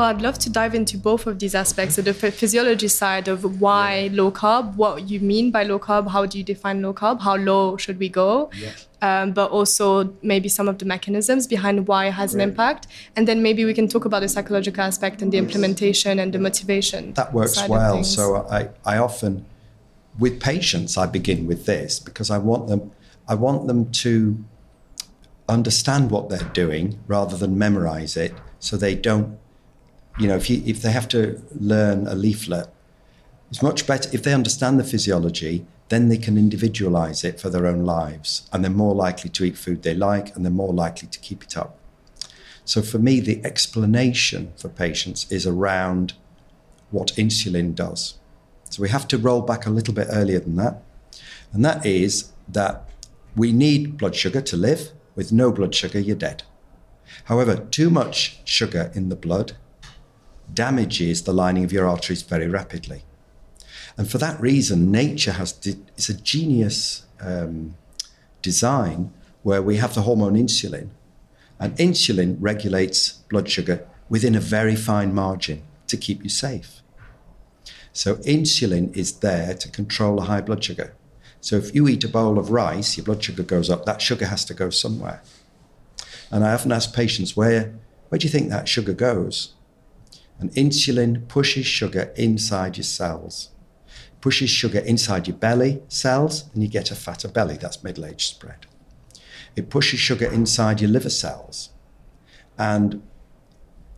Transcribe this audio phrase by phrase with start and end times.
[0.00, 1.96] Well, I'd love to dive into both of these aspects.
[1.96, 6.24] So the physiology side of why low carb, what you mean by low carb, how
[6.24, 8.70] do you define low carb, how low should we go, yeah.
[9.02, 12.86] um, but also maybe some of the mechanisms behind why it has an impact.
[13.14, 16.38] And then maybe we can talk about the psychological aspect and the implementation and the
[16.38, 17.12] motivation.
[17.12, 18.02] That works well.
[18.02, 19.44] So I, I often,
[20.18, 22.90] with patients, I begin with this because I want them,
[23.28, 24.42] I want them to
[25.46, 29.38] understand what they're doing rather than memorize it so they don't
[30.18, 32.68] you know, if, you, if they have to learn a leaflet,
[33.50, 37.66] it's much better if they understand the physiology, then they can individualize it for their
[37.66, 38.48] own lives.
[38.52, 41.42] And they're more likely to eat food they like and they're more likely to keep
[41.42, 41.76] it up.
[42.64, 46.14] So for me, the explanation for patients is around
[46.92, 48.14] what insulin does.
[48.70, 50.82] So we have to roll back a little bit earlier than that.
[51.52, 52.88] And that is that
[53.34, 54.92] we need blood sugar to live.
[55.16, 56.44] With no blood sugar, you're dead.
[57.24, 59.56] However, too much sugar in the blood
[60.54, 63.02] damages the lining of your arteries very rapidly.
[63.96, 67.74] And for that reason, nature has it's a genius um,
[68.42, 69.12] design
[69.42, 70.90] where we have the hormone insulin,
[71.58, 76.82] and insulin regulates blood sugar within a very fine margin to keep you safe.
[77.92, 80.94] So insulin is there to control a high blood sugar.
[81.40, 83.84] So if you eat a bowl of rice, your blood sugar goes up.
[83.84, 85.22] That sugar has to go somewhere.
[86.30, 87.74] And I often ask patients, where,
[88.08, 89.54] where do you think that sugar goes?
[90.40, 93.50] And insulin pushes sugar inside your cells,
[94.20, 97.56] pushes sugar inside your belly cells, and you get a fatter belly.
[97.58, 98.66] That's middle age spread.
[99.54, 101.70] It pushes sugar inside your liver cells.
[102.58, 103.02] And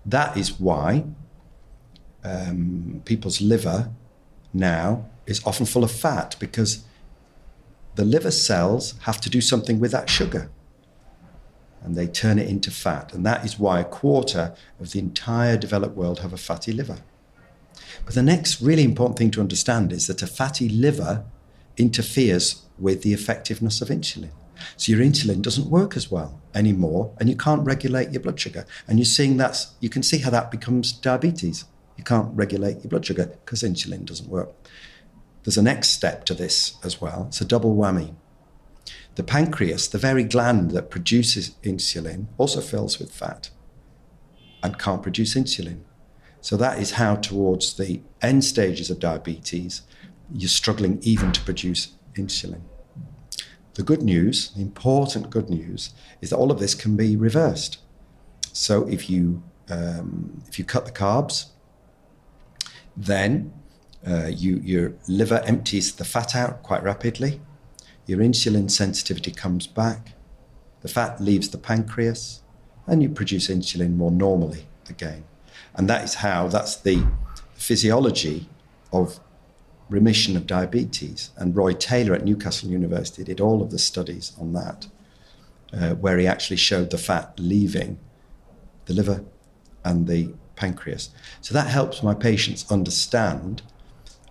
[0.04, 1.04] that is why
[2.24, 3.90] um, people's liver
[4.52, 6.84] now is often full of fat because
[7.94, 10.50] the liver cells have to do something with that sugar
[11.84, 13.12] and they turn it into fat.
[13.12, 16.98] And that is why a quarter of the entire developed world have a fatty liver.
[18.04, 21.24] But the next really important thing to understand is that a fatty liver
[21.76, 24.30] interferes with the effectiveness of insulin.
[24.76, 28.64] So your insulin doesn't work as well anymore, and you can't regulate your blood sugar.
[28.86, 31.64] And you're seeing that you can see how that becomes diabetes.
[31.96, 34.50] You can't regulate your blood sugar because insulin doesn't work.
[35.44, 37.26] There's a next step to this as well.
[37.28, 38.14] It's a double whammy.
[39.14, 43.50] The pancreas, the very gland that produces insulin, also fills with fat
[44.62, 45.80] and can't produce insulin.
[46.40, 49.82] So that is how, towards the end stages of diabetes,
[50.32, 52.62] you're struggling even to produce insulin.
[53.74, 57.78] The good news, the important good news, is that all of this can be reversed.
[58.52, 61.46] So if you um, if you cut the carbs,
[62.96, 63.52] then
[64.06, 67.40] uh, you, your liver empties the fat out quite rapidly
[68.06, 70.12] your insulin sensitivity comes back,
[70.80, 72.42] the fat leaves the pancreas,
[72.86, 75.24] and you produce insulin more normally again.
[75.74, 77.06] And that is how, that's the
[77.54, 78.48] physiology
[78.92, 79.20] of
[79.88, 81.30] remission of diabetes.
[81.36, 84.88] And Roy Taylor at Newcastle University did all of the studies on that,
[85.72, 87.98] uh, where he actually showed the fat leaving
[88.86, 89.24] the liver
[89.84, 91.10] and the pancreas.
[91.40, 93.62] So that helps my patients understand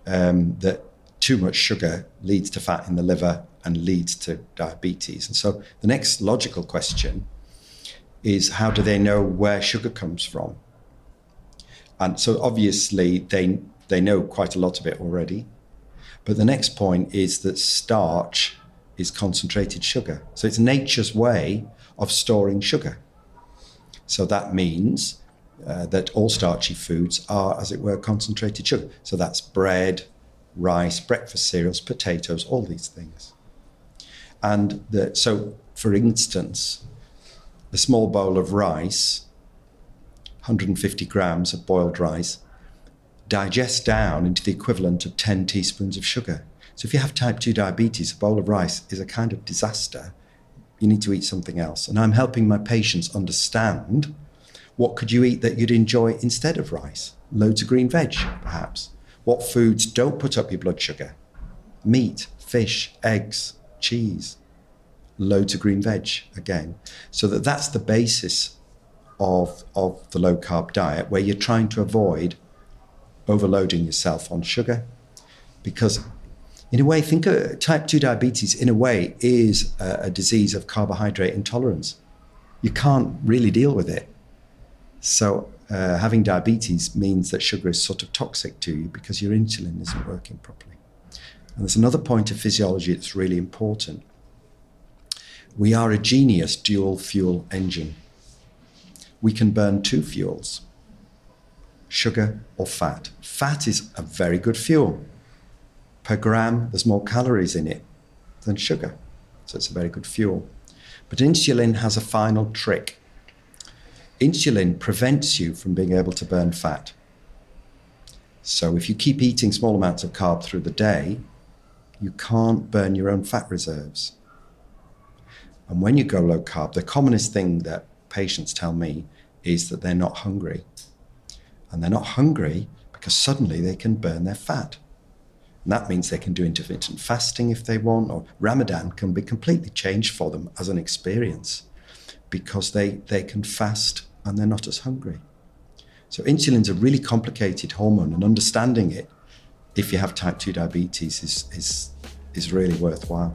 [0.06, 0.84] um, that
[1.22, 5.28] too much sugar leads to fat in the liver and leads to diabetes.
[5.28, 7.28] And so the next logical question
[8.24, 10.56] is how do they know where sugar comes from?
[12.00, 15.46] And so obviously they they know quite a lot of it already.
[16.24, 18.56] But the next point is that starch
[18.96, 20.24] is concentrated sugar.
[20.34, 21.66] So it's nature's way
[21.98, 22.98] of storing sugar.
[24.06, 25.20] So that means
[25.64, 28.88] uh, that all starchy foods are, as it were, concentrated sugar.
[29.04, 30.04] So that's bread,
[30.56, 33.32] rice, breakfast cereals, potatoes, all these things.
[34.42, 36.84] And the, so, for instance,
[37.72, 39.26] a small bowl of rice,
[40.40, 42.38] 150 grams of boiled rice,
[43.28, 46.44] digests down into the equivalent of 10 teaspoons of sugar.
[46.74, 49.44] So if you have type 2 diabetes, a bowl of rice is a kind of
[49.44, 50.12] disaster.
[50.80, 51.86] You need to eat something else.
[51.86, 54.14] And I'm helping my patients understand
[54.76, 57.12] what could you eat that you'd enjoy instead of rice?
[57.30, 58.90] Loads of green veg, perhaps.
[59.24, 61.14] What foods don't put up your blood sugar?
[61.84, 64.36] Meat, fish, eggs, cheese.
[65.18, 66.74] Loads of green veg again.
[67.10, 68.56] So that that's the basis
[69.20, 72.34] of, of the low carb diet where you're trying to avoid
[73.28, 74.84] overloading yourself on sugar.
[75.62, 76.04] Because,
[76.72, 80.54] in a way, think of type 2 diabetes, in a way, is a, a disease
[80.54, 81.96] of carbohydrate intolerance.
[82.62, 84.08] You can't really deal with it.
[85.00, 89.32] So, uh, having diabetes means that sugar is sort of toxic to you because your
[89.32, 90.76] insulin isn't working properly.
[91.54, 94.02] And there's another point of physiology that's really important.
[95.56, 97.94] We are a genius dual fuel engine.
[99.20, 100.62] We can burn two fuels
[101.88, 103.10] sugar or fat.
[103.20, 105.04] Fat is a very good fuel.
[106.04, 107.84] Per gram, there's more calories in it
[108.42, 108.96] than sugar.
[109.44, 110.48] So it's a very good fuel.
[111.10, 112.98] But insulin has a final trick.
[114.22, 116.92] Insulin prevents you from being able to burn fat.
[118.42, 121.18] So if you keep eating small amounts of carb through the day,
[122.00, 124.12] you can't burn your own fat reserves.
[125.68, 129.06] And when you go low carb, the commonest thing that patients tell me
[129.42, 130.64] is that they're not hungry
[131.70, 134.76] and they're not hungry because suddenly they can burn their fat.
[135.64, 139.22] And that means they can do intermittent fasting if they want, or Ramadan can be
[139.22, 141.64] completely changed for them as an experience
[142.30, 145.18] because they, they can fast and they're not as hungry.
[146.08, 149.10] So, insulin's a really complicated hormone, and understanding it
[149.76, 151.90] if you have type 2 diabetes is, is,
[152.34, 153.34] is really worthwhile.